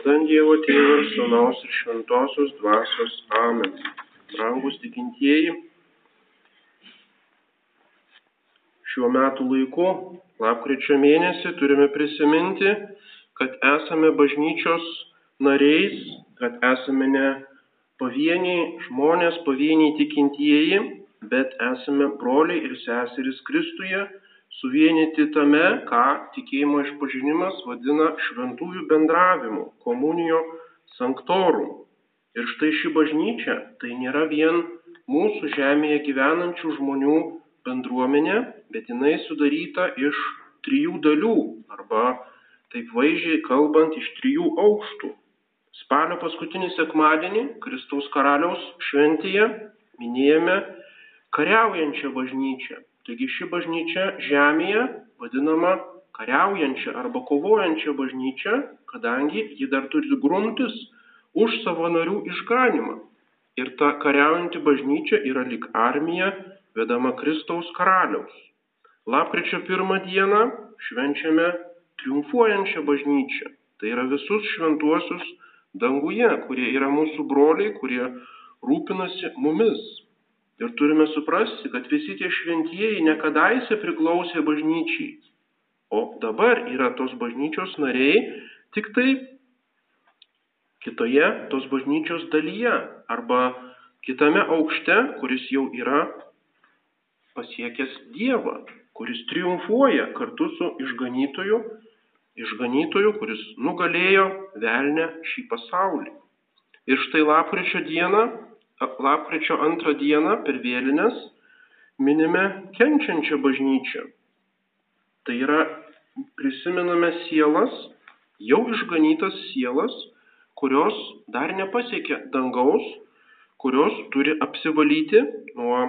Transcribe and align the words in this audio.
Vardant 0.00 0.24
Dievo 0.24 0.54
Tėvo 0.64 0.92
ir 0.96 1.08
Sūnaus 1.12 1.58
ir 1.60 1.72
Šventosios 1.76 2.52
Dvasios. 2.56 3.16
Amen. 3.36 3.74
Brangus 4.32 4.78
tikintieji, 4.80 5.50
šiuo 8.94 9.10
metu 9.12 9.44
laiku, 9.50 9.90
lapkričio 10.40 10.96
mėnesį, 11.02 11.52
turime 11.60 11.90
prisiminti, 11.92 12.72
kad 13.36 13.60
esame 13.74 14.14
bažnyčios 14.16 14.88
nariais, 15.44 16.00
kad 16.40 16.56
esame 16.70 17.10
ne 17.12 17.28
pavieniai 18.00 18.80
žmonės, 18.86 19.42
pavieniai 19.44 19.98
tikintieji, 20.00 20.80
bet 21.28 21.52
esame 21.74 22.08
broliai 22.22 22.64
ir 22.70 22.78
seserys 22.86 23.44
Kristuje 23.50 24.06
suvienyti 24.58 25.28
tame, 25.34 25.66
ką 25.90 26.04
tikėjimo 26.34 26.82
išpažinimas 26.86 27.60
vadina 27.68 28.10
šventųjų 28.26 28.86
bendravimu, 28.90 29.66
komunijo 29.86 30.40
sanktorum. 30.98 31.86
Ir 32.38 32.46
štai 32.54 32.70
ši 32.80 32.92
bažnyčia 32.94 33.56
tai 33.82 33.94
nėra 33.98 34.26
vien 34.30 34.60
mūsų 35.10 35.52
žemėje 35.56 36.02
gyvenančių 36.08 36.74
žmonių 36.78 37.16
bendruomenė, 37.66 38.36
bet 38.74 38.90
jinai 38.90 39.16
sudaryta 39.26 39.88
iš 39.98 40.18
trijų 40.66 41.00
dalių, 41.06 41.36
arba 41.74 42.04
taip 42.74 42.92
vaizdžiai 42.94 43.40
kalbant, 43.48 43.96
iš 43.98 44.12
trijų 44.20 44.52
aukštų. 44.66 45.10
Spalio 45.80 46.18
paskutinį 46.22 46.70
sekmadienį 46.76 47.42
Kristaus 47.64 48.06
karaliaus 48.14 48.62
šventėje 48.90 49.46
minėjome 50.02 50.56
kariaujančią 51.34 52.10
bažnyčią, 52.14 52.80
Taigi 53.10 53.26
ši 53.26 53.46
bažnyčia 53.50 54.02
žemėje 54.22 54.82
vadinama 55.18 55.70
kariaujančia 56.14 56.92
arba 57.00 57.24
kovojančia 57.26 57.90
bažnyčia, 57.98 58.58
kadangi 58.86 59.40
ji 59.58 59.66
dar 59.72 59.88
turi 59.90 60.18
gruntis 60.22 60.76
už 61.34 61.56
savo 61.64 61.88
narių 61.90 62.20
išganimą. 62.30 62.94
Ir 63.58 63.72
ta 63.80 63.88
kariaujanti 64.04 64.62
bažnyčia 64.62 65.18
yra 65.26 65.42
lik 65.48 65.66
armija 65.74 66.28
vedama 66.78 67.10
Kristaus 67.18 67.66
karaliaus. 67.80 68.36
Lapkričio 69.10 69.58
pirmą 69.66 69.98
dieną 70.06 70.42
švenčiame 70.86 71.48
triumfuojančią 72.04 72.84
bažnyčią. 72.92 73.50
Tai 73.82 73.90
yra 73.90 74.04
visus 74.12 74.46
šventuosius 74.54 75.26
danguje, 75.82 76.30
kurie 76.46 76.70
yra 76.78 76.94
mūsų 76.94 77.26
broliai, 77.26 77.74
kurie 77.82 78.06
rūpinasi 78.62 79.34
mumis. 79.34 79.82
Ir 80.60 80.74
turime 80.76 81.06
suprasti, 81.14 81.70
kad 81.72 81.86
visi 81.88 82.18
tie 82.20 82.28
šventieji 82.28 83.00
nekadaise 83.06 83.78
priklausė 83.80 84.42
bažnyčiai, 84.44 85.14
o 85.90 86.02
dabar 86.20 86.66
yra 86.68 86.92
tos 86.98 87.14
bažnyčios 87.20 87.78
nariai 87.80 88.20
tik 88.76 88.90
tai 88.94 89.08
kitoje 90.84 91.26
tos 91.50 91.64
bažnyčios 91.72 92.28
dalyje 92.34 92.74
arba 93.08 93.40
kitame 94.04 94.42
aukšte, 94.56 94.96
kuris 95.20 95.48
jau 95.52 95.66
yra 95.76 96.04
pasiekęs 97.36 97.96
Dievą, 98.14 98.60
kuris 98.96 99.20
triumfuoja 99.32 100.10
kartu 100.16 100.48
su 100.58 100.70
išganytoju, 100.84 101.58
išganytoju, 102.36 103.12
kuris 103.20 103.42
nugalėjo 103.64 104.26
velnę 104.60 105.08
šį 105.32 105.46
pasaulį. 105.50 106.12
Ir 106.90 107.00
štai 107.08 107.24
lapkričio 107.24 107.84
dieną 107.88 108.24
lapkričio 108.80 109.58
antrą 109.66 109.94
dieną 110.00 110.40
per 110.46 110.60
vėlinės 110.64 111.16
minime 112.00 112.44
kenčiančią 112.78 113.40
bažnyčią. 113.44 114.06
Tai 115.24 115.36
yra 115.44 115.60
prisimename 116.40 117.10
sielas, 117.26 117.74
jau 118.40 118.62
išganytas 118.72 119.36
sielas, 119.50 119.92
kurios 120.56 120.96
dar 121.28 121.52
nepasiekė 121.56 122.22
dangaus, 122.32 122.86
kurios 123.60 123.96
turi 124.14 124.36
apsivalyti 124.40 125.20
nuo 125.56 125.80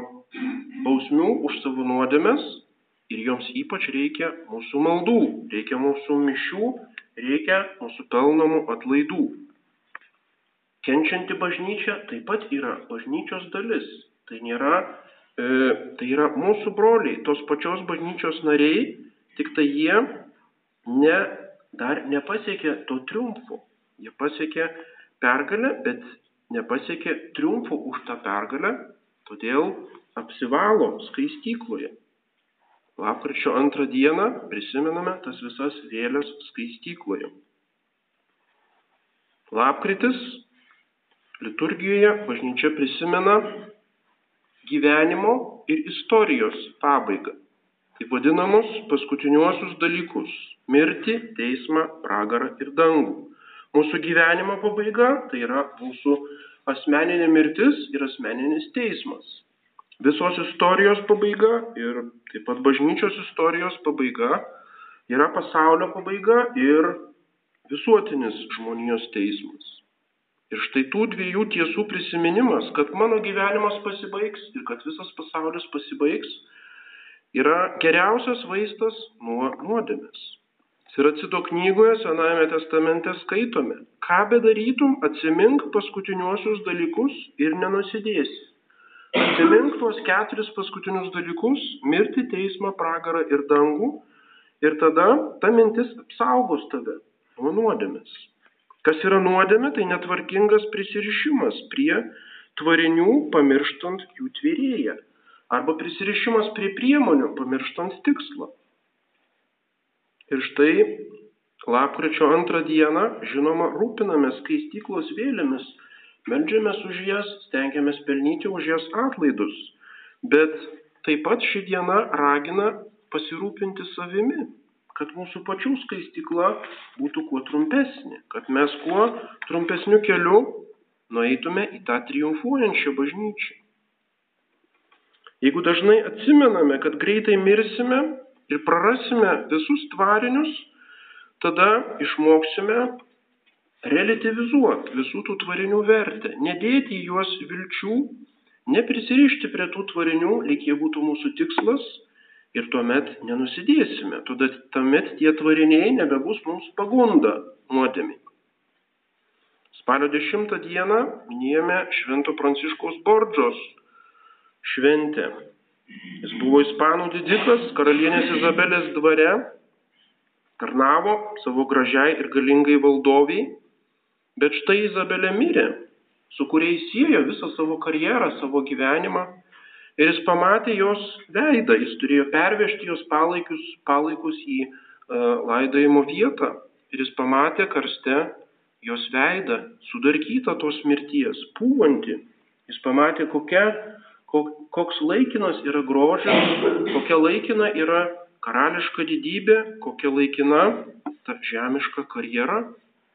bausmių 0.85 1.29
už 1.47 1.61
savo 1.63 1.87
nuodėmes 1.87 2.43
ir 3.11 3.23
joms 3.27 3.47
ypač 3.63 3.87
reikia 3.95 4.31
mūsų 4.51 4.83
maldų, 4.87 5.19
reikia 5.51 5.79
mūsų 5.79 6.19
mišių, 6.27 6.71
reikia 7.23 7.61
mūsų 7.79 8.07
pelnomų 8.11 8.65
atlaidų. 8.75 9.23
Kenčianti 10.85 11.37
bažnyčia 11.37 11.97
taip 12.09 12.25
pat 12.29 12.47
yra 12.53 12.79
bažnyčios 12.89 13.49
dalis. 13.53 13.85
Tai, 14.29 14.39
nėra, 14.45 14.77
e, 15.37 15.47
tai 15.99 16.07
yra 16.09 16.31
mūsų 16.33 16.73
broliai, 16.77 17.19
tos 17.27 17.41
pačios 17.49 17.83
bažnyčios 17.89 18.41
nariai, 18.47 18.85
tik 19.37 19.51
tai 19.57 19.67
jie 19.67 19.99
ne, 20.87 21.17
dar 21.77 22.01
nepasiekė 22.09 22.81
to 22.89 23.01
triumfo. 23.11 23.61
Jie 24.01 24.13
pasiekė 24.17 24.67
pergalę, 25.21 25.75
bet 25.85 26.01
nepasiekė 26.55 27.17
triumfo 27.37 27.77
už 27.91 28.01
tą 28.07 28.17
pergalę, 28.25 28.73
todėl 29.29 29.75
apsivalo 30.17 30.95
skaistykloje. 31.11 31.91
Lapkričio 33.01 33.53
antrą 33.57 33.85
dieną 33.89 34.27
prisimename 34.49 35.13
tas 35.25 35.37
visas 35.45 35.77
vėlės 35.93 36.27
skaistykloje. 36.49 37.29
Lapkritis 39.55 40.19
Liturgijoje 41.41 42.09
bažnyčia 42.27 42.69
prisimena 42.77 43.35
gyvenimo 44.69 45.31
ir 45.73 45.79
istorijos 45.89 46.57
pabaigą. 46.83 47.33
Taip 47.97 48.13
vadinamus 48.13 48.69
paskutiniuosius 48.91 49.73
dalykus- 49.81 50.29
mirtį, 50.73 51.15
teismą, 51.39 51.87
pragarą 52.05 52.51
ir 52.61 52.69
dangų. 52.77 53.15
Mūsų 53.73 54.01
gyvenimo 54.05 54.59
pabaiga 54.61 55.09
tai 55.31 55.41
yra 55.47 55.65
mūsų 55.81 56.15
asmeninė 56.75 57.27
mirtis 57.33 57.83
ir 57.95 58.05
asmeninis 58.05 58.69
teismas. 58.77 59.25
Visos 60.05 60.37
istorijos 60.45 61.01
pabaiga 61.09 61.53
ir 61.77 62.03
taip 62.31 62.45
pat 62.45 62.61
bažnyčios 62.69 63.17
istorijos 63.25 63.81
pabaiga 63.85 64.43
yra 65.09 65.29
pasaulio 65.33 65.89
pabaiga 65.97 66.39
ir 66.69 66.93
visuotinis 67.73 68.37
žmonijos 68.57 69.09
teismas. 69.13 69.80
Ir 70.51 70.59
štai 70.67 70.83
tų 70.91 71.05
dviejų 71.13 71.45
tiesų 71.53 71.85
prisiminimas, 71.87 72.67
kad 72.75 72.89
mano 72.99 73.21
gyvenimas 73.23 73.77
pasibaigs 73.85 74.41
ir 74.51 74.65
kad 74.67 74.83
visas 74.83 75.11
pasaulis 75.15 75.63
pasibaigs, 75.71 76.33
yra 77.39 77.77
geriausias 77.83 78.43
vaistas 78.49 78.97
nuo 79.23 79.47
nuodėmės. 79.63 80.25
Siracido 80.91 81.39
knygoje 81.47 81.93
Senajame 82.01 82.49
testamente 82.51 83.13
skaitome, 83.21 83.77
ką 84.03 84.17
bedarytum, 84.33 84.97
atsimink 85.07 85.69
paskutiniuosius 85.71 86.65
dalykus 86.65 87.15
ir 87.39 87.55
nenusidėsi. 87.61 88.41
Atsimink 89.21 89.77
tuos 89.79 90.03
keturis 90.07 90.51
paskutinius 90.57 91.07
dalykus- 91.15 91.63
mirti, 91.93 92.25
teismą, 92.35 92.73
pragarą 92.81 93.23
ir 93.31 93.47
dangų. 93.47 93.89
Ir 94.67 94.75
tada 94.83 95.07
ta 95.39 95.47
mintis 95.55 95.95
apsaugos 96.03 96.67
tave 96.75 96.99
nuo 97.39 97.55
nuodėmės. 97.55 98.11
Kas 98.87 99.03
yra 99.05 99.19
nuodėmė, 99.21 99.73
tai 99.75 99.85
netvarkingas 99.89 100.65
prisirišimas 100.73 101.57
prie 101.73 101.93
tvarinių, 102.61 103.09
pamirštant 103.33 104.05
jų 104.17 104.31
tvėrėją. 104.39 104.95
Arba 105.53 105.75
prisirišimas 105.77 106.49
prie 106.57 106.71
priemonių, 106.77 107.33
pamirštant 107.37 107.99
tikslą. 108.07 108.47
Ir 110.31 110.41
štai 110.47 110.73
lapkričio 111.67 112.29
antrą 112.37 112.63
dieną, 112.65 113.03
žinoma, 113.33 113.67
rūpinamės 113.75 114.39
skaistyklos 114.41 115.11
vėlėmis, 115.17 115.65
meldžiamės 116.31 116.79
už 116.87 117.01
jas, 117.05 117.29
stengiamės 117.49 117.99
pelnyti 118.07 118.49
už 118.49 118.69
jas 118.71 118.87
atlaidus. 119.05 119.57
Bet 120.23 120.55
taip 121.05 121.21
pat 121.27 121.43
ši 121.51 121.65
diena 121.67 121.99
ragina 122.17 122.71
pasirūpinti 123.13 123.85
savimi, 123.91 124.47
kad 124.99 125.13
mūsų 125.17 125.43
pačių 125.47 125.71
skaistikla 125.85 126.49
būtų 126.99 127.25
kuo 127.29 127.41
trumpesnė, 127.49 128.21
kad 128.33 128.49
mes 128.53 128.73
kuo 128.83 129.07
trumpesniu 129.47 130.01
keliu 130.05 130.41
nueitume 131.15 131.67
į 131.77 131.81
tą 131.87 131.99
triumfuojančią 132.09 132.95
bažnyčią. 132.97 133.55
Jeigu 135.41 135.63
dažnai 135.65 135.97
atsimename, 136.05 136.77
kad 136.83 136.99
greitai 137.01 137.37
mirsime 137.41 138.01
ir 138.53 138.61
prarasime 138.67 139.31
visus 139.53 139.87
tvarinius, 139.95 140.51
tada 141.41 141.69
išmoksime 142.05 142.77
relativizuoti 143.89 144.93
visų 144.99 145.23
tų 145.25 145.37
tvarinių 145.41 145.79
vertę, 145.87 146.35
nedėti 146.45 146.99
į 146.99 147.07
juos 147.09 147.31
vilčių, 147.49 147.97
neprisirišti 148.75 149.49
prie 149.55 149.67
tų 149.73 149.87
tvarinių, 149.93 150.35
lyg 150.51 150.67
jie 150.67 150.77
būtų 150.77 151.01
mūsų 151.07 151.33
tikslas 151.39 151.87
ir 152.57 152.67
tuomet 152.73 153.13
nenusidėsime. 153.27 154.23
Tada 154.27 154.49
tuomet 154.75 155.13
tie 155.19 155.31
tvariniai 155.39 155.93
nebebus 155.97 156.41
mums 156.47 156.67
pagunda 156.79 157.37
nuodėmė. 157.71 158.17
Spalio 159.81 160.11
10 160.13 160.51
dieną 160.65 160.99
minėjome 161.29 161.79
Švento 161.99 162.35
Pranciškaus 162.39 162.99
Bordžos 163.07 163.61
šventę. 164.73 165.29
Jis 166.21 166.35
buvo 166.43 166.61
ispanų 166.63 167.07
didikas, 167.15 167.71
karalienės 167.75 168.29
Izabelės 168.37 168.91
dvare, 168.95 169.31
tarnavo 170.61 171.15
savo 171.43 171.65
gražiai 171.71 172.13
ir 172.21 172.29
galingai 172.31 172.77
valdoviai 172.83 173.49
Bet 174.39 174.55
štai 174.61 174.85
Izabelė 174.87 175.33
mirė, 175.35 175.65
su 176.37 176.47
kuriais 176.51 176.87
siejo 176.91 177.25
visą 177.27 177.51
savo 177.57 177.75
karjerą, 177.83 178.31
savo 178.39 178.63
gyvenimą. 178.67 179.25
Ir 180.01 180.09
jis 180.09 180.23
pamatė 180.25 180.73
jos 180.73 181.01
veidą, 181.35 181.75
jis 181.77 181.91
turėjo 182.01 182.23
pervežti 182.33 182.87
jos 182.89 183.01
palaikus, 183.11 183.61
palaikus 183.85 184.37
į 184.49 184.63
uh, 184.65 185.43
laidojimo 185.45 186.01
vietą. 186.07 186.55
Ir 186.89 187.03
jis 187.03 187.11
pamatė 187.19 187.67
karste 187.69 188.15
jos 188.81 189.03
veidą, 189.13 189.59
sudarkytą 189.91 190.55
tos 190.63 190.79
mirties, 190.89 191.37
pūvantį. 191.59 192.17
Jis 192.71 192.79
pamatė, 192.81 193.27
kokia, 193.29 193.61
koks 194.31 195.03
laikinas 195.05 195.61
yra 195.69 195.83
grožis, 195.85 196.49
kokia 196.95 197.19
laikina 197.21 197.69
yra 197.77 198.01
karališka 198.41 199.05
didybė, 199.05 199.57
kokia 199.85 200.09
laikina 200.09 200.63
ta 201.27 201.37
žemiška 201.51 202.07
karjera. 202.09 202.63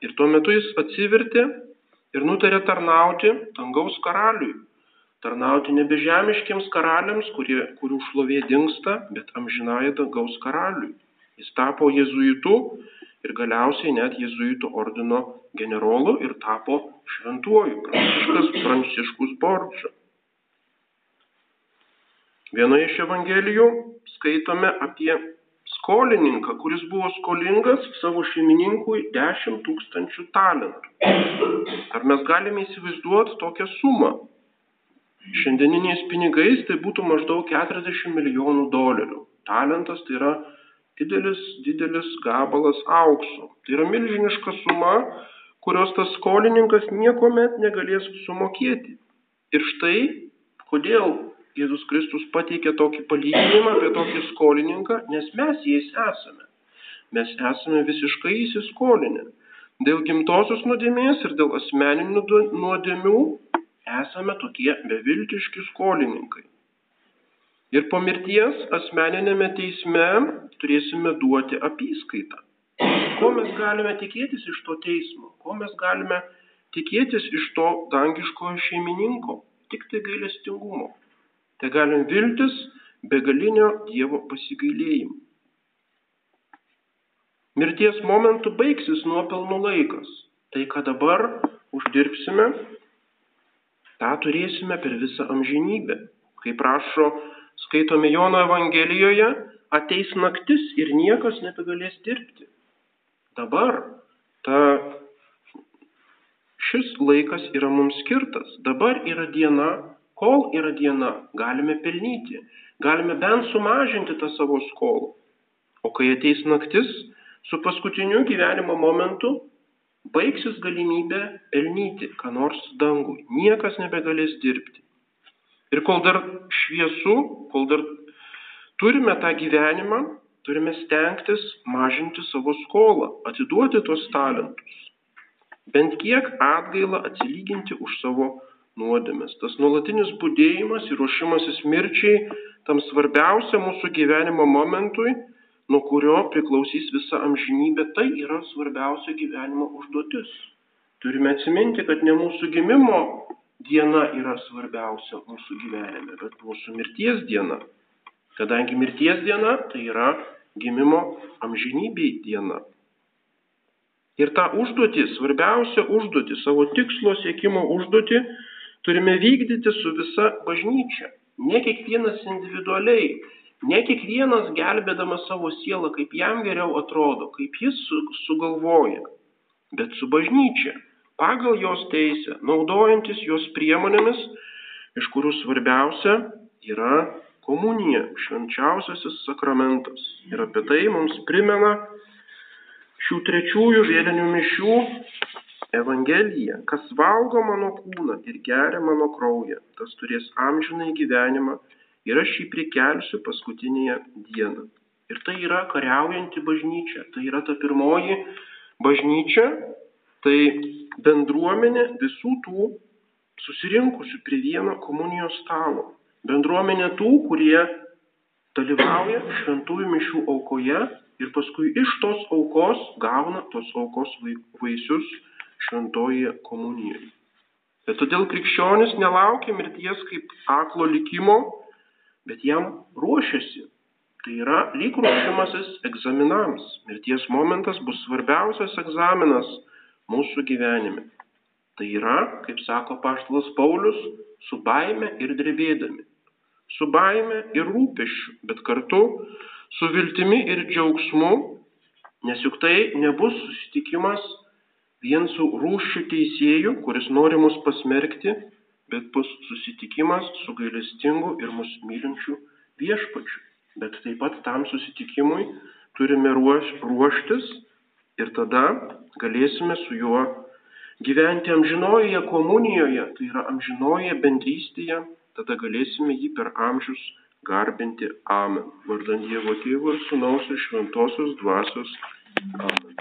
Ir 0.04 0.14
tuo 0.14 0.30
metu 0.30 0.54
jis 0.54 0.70
atsivertė 0.78 1.48
ir 2.14 2.30
nutarė 2.30 2.62
tarnauti 2.68 3.32
dangaus 3.58 3.98
karaliui. 4.06 4.54
Tarnauti 5.24 5.72
nebe 5.72 5.96
žemiškiams 5.96 6.68
karaliams, 6.74 7.28
kurie, 7.36 7.62
kurių 7.80 7.98
šlovė 8.10 8.42
dinksta, 8.50 8.96
bet 9.16 9.30
amžinai 9.40 9.94
dangaus 9.96 10.36
karaliui. 10.42 10.92
Jis 11.40 11.48
tapo 11.56 11.88
jezuitu 11.92 12.56
ir 13.24 13.32
galiausiai 13.38 13.94
net 13.96 14.18
jezuitų 14.20 14.70
ordino 14.82 15.22
generolu 15.60 16.18
ir 16.26 16.36
tapo 16.44 16.78
šventuoju 17.16 17.80
Pranciškas 17.88 18.52
Pranciškus 18.58 19.32
Borčio. 19.40 19.92
Vienoje 22.56 22.86
iš 22.90 23.00
Evangelijų 23.06 23.66
skaitome 24.18 24.68
apie 24.84 25.16
skolininką, 25.78 26.58
kuris 26.62 26.84
buvo 26.92 27.08
skolingas 27.18 27.88
savo 28.02 28.22
šeimininkui 28.30 29.08
10 29.16 29.60
tūkstančių 29.66 30.28
talentų. 30.36 31.12
Ar 31.96 32.06
mes 32.12 32.24
galime 32.28 32.68
įsivaizduoti 32.68 33.38
tokią 33.42 33.66
sumą? 33.80 34.12
Šiandieniniais 35.42 36.04
pinigais 36.10 36.62
tai 36.68 36.76
būtų 36.82 37.04
maždaug 37.06 37.48
40 37.50 38.14
milijonų 38.14 38.68
dolerių. 38.70 39.24
Talentas 39.48 40.02
tai 40.06 40.18
yra 40.18 40.32
didelis, 41.00 41.40
didelis 41.66 42.06
gabalas 42.24 42.78
aukso. 42.86 43.50
Tai 43.66 43.76
yra 43.78 43.88
milžiniška 43.90 44.54
suma, 44.62 44.94
kurios 45.66 45.92
tas 45.98 46.12
skolininkas 46.18 46.86
niekuomet 46.92 47.58
negalės 47.62 48.06
sumokėti. 48.24 48.96
Ir 49.54 49.66
štai, 49.74 49.98
kodėl 50.70 51.16
Jėzus 51.56 51.86
Kristus 51.88 52.24
pateikė 52.34 52.74
tokį 52.76 53.06
palyginimą 53.10 53.78
apie 53.78 53.90
tokį 53.96 54.22
skolininką, 54.30 55.00
nes 55.12 55.30
mes 55.38 55.64
jais 55.64 55.86
esame. 55.88 56.44
Mes 57.16 57.32
esame 57.50 57.82
visiškai 57.88 58.34
įsiskolinę. 58.42 59.24
Dėl 59.86 60.02
gimtosios 60.08 60.62
nuodėmės 60.68 61.22
ir 61.28 61.34
dėl 61.38 61.54
asmeninių 61.58 62.22
nuodėmių 62.60 63.18
esame 63.86 64.34
tokie 64.42 64.74
beviltiški 64.90 65.64
skolininkai. 65.70 66.44
Ir 67.74 67.86
po 67.90 68.00
mirties 68.02 68.66
asmeninėme 68.78 69.48
teisme 69.58 70.06
turėsime 70.62 71.16
duoti 71.22 71.58
apyskaitą. 71.68 72.42
Ko 73.18 73.30
mes 73.36 73.50
galime 73.58 73.94
tikėtis 74.00 74.44
iš 74.52 74.62
to 74.66 74.76
teismo? 74.84 75.32
Ko 75.42 75.56
mes 75.58 75.72
galime 75.80 76.20
tikėtis 76.76 77.26
iš 77.40 77.50
to 77.58 77.66
dangiškojo 77.94 78.60
šeimininko? 78.68 79.40
Tik 79.72 79.86
tai 79.90 80.02
gailestingumo. 80.06 80.90
Tai 81.60 81.70
galim 81.74 82.04
viltis 82.10 82.54
begalinio 83.10 83.70
Dievo 83.88 84.22
pasigailėjimo. 84.30 85.16
Mirties 87.56 88.02
momentu 88.04 88.52
baigsis 88.58 89.02
nuopelnų 89.08 89.62
laikas. 89.64 90.08
Tai, 90.52 90.66
ką 90.70 90.82
dabar 90.86 91.22
uždirbsime, 91.74 92.50
tą 94.02 94.12
turėsime 94.24 94.78
per 94.82 94.96
visą 95.02 95.28
amžinybę. 95.32 95.96
Kaip 96.42 96.58
prašo 96.60 97.10
skaitome 97.66 98.10
Jono 98.12 98.42
Evangelijoje, 98.46 99.28
ateis 99.78 100.12
naktis 100.20 100.62
ir 100.80 100.92
niekas 100.94 101.40
nebegalės 101.44 101.96
dirbti. 102.06 102.46
Dabar 103.36 103.82
ta, 104.46 104.60
šis 106.70 106.94
laikas 107.00 107.50
yra 107.58 107.70
mums 107.72 107.98
skirtas. 108.04 108.54
Dabar 108.68 109.02
yra 109.08 109.26
diena, 109.34 109.70
kol 110.16 110.50
yra 110.56 110.72
diena, 110.78 111.12
galime 111.36 111.78
pelnyti, 111.84 112.40
galime 112.84 113.18
bent 113.20 113.50
sumažinti 113.52 114.16
tą 114.20 114.30
savo 114.36 114.60
skolą. 114.70 115.12
O 115.84 115.92
kai 115.94 116.12
ateis 116.14 116.40
naktis, 116.48 116.88
su 117.50 117.60
paskutiniu 117.62 118.24
gyvenimo 118.26 118.74
momentu 118.78 119.36
baigsis 120.14 120.58
galimybė 120.64 121.20
pelnyti, 121.52 122.10
ką 122.20 122.32
nors 122.34 122.58
dangui. 122.80 123.24
Niekas 123.32 123.78
nebegalės 123.82 124.36
dirbti. 124.42 124.82
Ir 125.74 125.82
kol 125.86 126.02
dar 126.04 126.20
šviesu, 126.62 127.16
kol 127.52 127.66
dar 127.70 127.82
turime 128.80 129.16
tą 129.22 129.32
gyvenimą, 129.40 130.00
turime 130.46 130.74
stengtis 130.84 131.42
mažinti 131.66 132.22
savo 132.30 132.54
skolą, 132.64 133.10
atiduoti 133.30 133.82
tuos 133.86 134.04
talentus. 134.14 134.82
Bent 135.74 135.96
kiek 136.02 136.28
atgailą 136.38 137.02
atsilyginti 137.08 137.74
už 137.82 137.96
savo 138.02 138.28
nuodėmės. 138.78 139.34
Tas 139.40 139.56
nuolatinis 139.58 140.12
būdėjimas 140.20 140.86
ir 140.90 141.00
ruošimasis 141.00 141.64
mirčiai 141.66 142.20
tam 142.68 142.78
svarbiausia 142.90 143.58
mūsų 143.62 143.90
gyvenimo 143.96 144.46
momentui, 144.46 145.14
nuo 145.72 145.80
kurio 145.88 146.18
priklausys 146.34 146.90
visa 146.94 147.22
amžinybė, 147.26 147.88
tai 147.96 148.06
yra 148.22 148.42
svarbiausia 148.52 149.16
gyvenimo 149.18 149.70
užduotis. 149.80 150.30
Turime 151.02 151.32
atsiminti, 151.34 151.84
kad 151.88 152.04
ne 152.06 152.14
mūsų 152.16 152.50
gimimo 152.54 153.00
diena 153.66 154.06
yra 154.16 154.36
svarbiausia 154.46 155.20
mūsų 155.26 155.58
gyvenime, 155.64 156.16
bet 156.22 156.38
mūsų 156.44 156.76
mirties 156.78 157.26
diena. 157.30 157.58
Kadangi 158.38 158.76
mirties 158.78 159.22
diena 159.26 159.56
tai 159.72 159.86
yra 159.90 160.14
gimimo 160.60 161.02
amžinybei 161.44 162.20
diena. 162.24 162.60
Ir 164.16 164.32
tą 164.36 164.46
užduotį, 164.56 165.02
svarbiausią 165.16 165.86
užduotį, 165.92 166.38
savo 166.40 166.64
tikslo 166.72 167.12
siekimo 167.20 167.66
užduotį 167.74 168.22
turime 168.86 169.18
vykdyti 169.20 169.72
su 169.82 169.92
visa 169.98 170.30
bažnyčia. 170.46 171.10
Ne 171.50 171.60
kiekvienas 171.64 172.22
individualiai, 172.24 173.10
ne 173.70 173.82
kiekvienas 173.86 174.50
gelbėdamas 174.58 175.26
savo 175.30 175.50
sielą, 175.62 175.92
kaip 175.96 176.14
jam 176.14 176.42
geriau 176.46 176.76
atrodo, 176.80 177.30
kaip 177.36 177.56
jis 177.60 177.78
sugalvoja, 178.26 179.02
bet 179.78 179.94
su 180.00 180.08
bažnyčia 180.12 180.76
pagal 181.16 181.56
jos 181.60 181.86
teisę, 181.92 182.38
naudojantis 182.44 183.22
jos 183.24 183.44
priemonėmis, 183.56 184.18
iš 185.00 185.08
kurių 185.14 185.32
svarbiausia 185.40 186.16
yra 186.68 187.06
komunija, 187.46 188.02
švenčiausiasis 188.26 189.22
sakramentas. 189.24 190.02
Ir 190.30 190.42
apie 190.44 190.64
tai 190.68 190.82
mums 190.92 191.16
primena 191.28 191.76
šių 193.06 193.22
trečiųjų 193.28 193.86
vėlinių 193.88 194.26
mišių 194.34 194.76
Evangelija. 195.76 196.60
Kas 196.70 196.84
valgo 196.98 197.42
mano 197.44 197.72
kūną 197.78 198.20
ir 198.28 198.40
geria 198.46 198.80
mano 198.82 199.08
kraują, 199.16 199.58
tas 199.78 199.92
turės 200.00 200.28
amžinai 200.48 200.92
gyvenimą 200.98 201.58
ir 202.06 202.20
aš 202.22 202.34
jį 202.40 202.48
prikelsiu 202.54 203.22
paskutinėje 203.26 203.98
dieną. 204.30 204.66
Ir 205.12 205.20
tai 205.26 205.36
yra 205.46 205.64
kariaujanti 205.70 206.42
bažnyčia, 206.46 207.06
tai 207.14 207.26
yra 207.28 207.42
ta 207.46 207.54
pirmoji 207.62 208.16
bažnyčia, 208.82 209.46
tai 210.26 210.38
bendruomenė 211.06 211.86
visų 212.00 212.32
tų 212.46 212.70
susirinkusių 213.44 214.22
prie 214.26 214.40
vieno 214.42 214.78
komunijos 214.82 215.34
stalo. 215.44 215.92
Bendruomenė 216.26 216.94
tų, 216.98 217.10
kurie 217.28 217.58
dalyvauja 218.58 219.20
šventųjų 219.42 219.90
mišių 219.92 220.22
aukoje 220.32 220.80
ir 221.22 221.30
paskui 221.36 221.70
iš 221.82 221.92
tos 222.02 222.24
aukos 222.34 222.80
gauna 223.02 223.44
tos 223.52 223.68
aukos 223.78 224.10
vaisius 224.62 225.12
šventoje 225.68 226.32
komunijoje. 226.48 227.12
Ir 227.86 227.94
todėl 228.00 228.26
krikščionis 228.32 228.96
nelaukia 228.98 229.54
mirties 229.54 230.02
kaip 230.10 230.32
aklo 230.50 230.88
likimo, 230.90 231.36
bet 232.26 232.44
jam 232.44 232.82
ruošiasi. 232.98 233.66
Tai 234.24 234.34
yra 234.42 234.60
lyg 234.74 234.96
ruošimasis 234.98 235.68
egzaminams. 235.86 236.64
Mirties 236.88 237.26
momentas 237.30 237.78
bus 237.86 237.98
svarbiausias 238.06 238.74
egzaminas 238.82 239.50
mūsų 240.10 240.42
gyvenime. 240.48 241.06
Tai 241.76 241.86
yra, 241.86 242.16
kaip 242.46 242.58
sako 242.64 242.98
paštalas 243.04 243.52
Paulius, 243.58 243.98
su 244.48 244.58
baime 244.66 245.12
ir 245.22 245.34
drebėdami. 245.38 246.02
Su 246.76 246.88
baime 246.90 247.44
ir 247.54 247.68
rūpešiu, 247.68 248.38
bet 248.48 248.62
kartu 248.66 249.02
su 249.78 249.90
viltimi 249.94 250.40
ir 250.50 250.64
džiaugsmu, 250.70 251.32
nes 252.26 252.42
juk 252.42 252.58
tai 252.62 252.96
nebus 252.98 253.36
susitikimas 253.44 254.24
vien 255.04 255.28
su 255.36 255.46
rūšių 255.62 256.02
teisėju, 256.10 256.74
kuris 256.86 257.06
nori 257.14 257.38
mus 257.38 257.58
pasmerkti, 257.66 258.34
bet 258.92 259.10
bus 259.14 259.28
susitikimas 259.48 260.26
su 260.44 260.54
gailestingu 260.60 261.36
ir 261.42 261.52
mus 261.58 261.70
mylinčiu 261.88 262.38
viešpačiu. 262.80 263.40
Bet 263.80 263.98
taip 264.04 264.18
pat 264.22 264.40
tam 264.44 264.64
susitikimui 264.70 265.46
turime 265.98 266.32
ruoš, 266.38 266.72
ruoštis 266.82 267.46
ir 268.22 268.32
tada 268.38 268.64
galėsime 269.22 269.76
su 269.84 269.98
juo 270.00 270.22
gyventi 271.04 271.52
amžinojoje 271.52 272.22
komunijoje, 272.30 273.04
tai 273.18 273.28
yra 273.28 273.44
amžinojoje 273.52 274.16
bendrystėje, 274.24 275.02
tada 275.36 275.58
galėsime 275.60 276.16
jį 276.16 276.32
per 276.38 276.52
amžius 276.70 277.02
garbinti. 277.48 278.10
Amen. 278.40 278.72
Vardant 278.88 279.28
Dievo 279.28 279.58
Tėvo 279.64 279.94
ir 279.94 280.04
Sūnaus 280.08 280.52
ir 280.52 280.62
Šventosios 280.68 281.36
Dvasios. 281.42 281.96
Amen. 282.56 282.85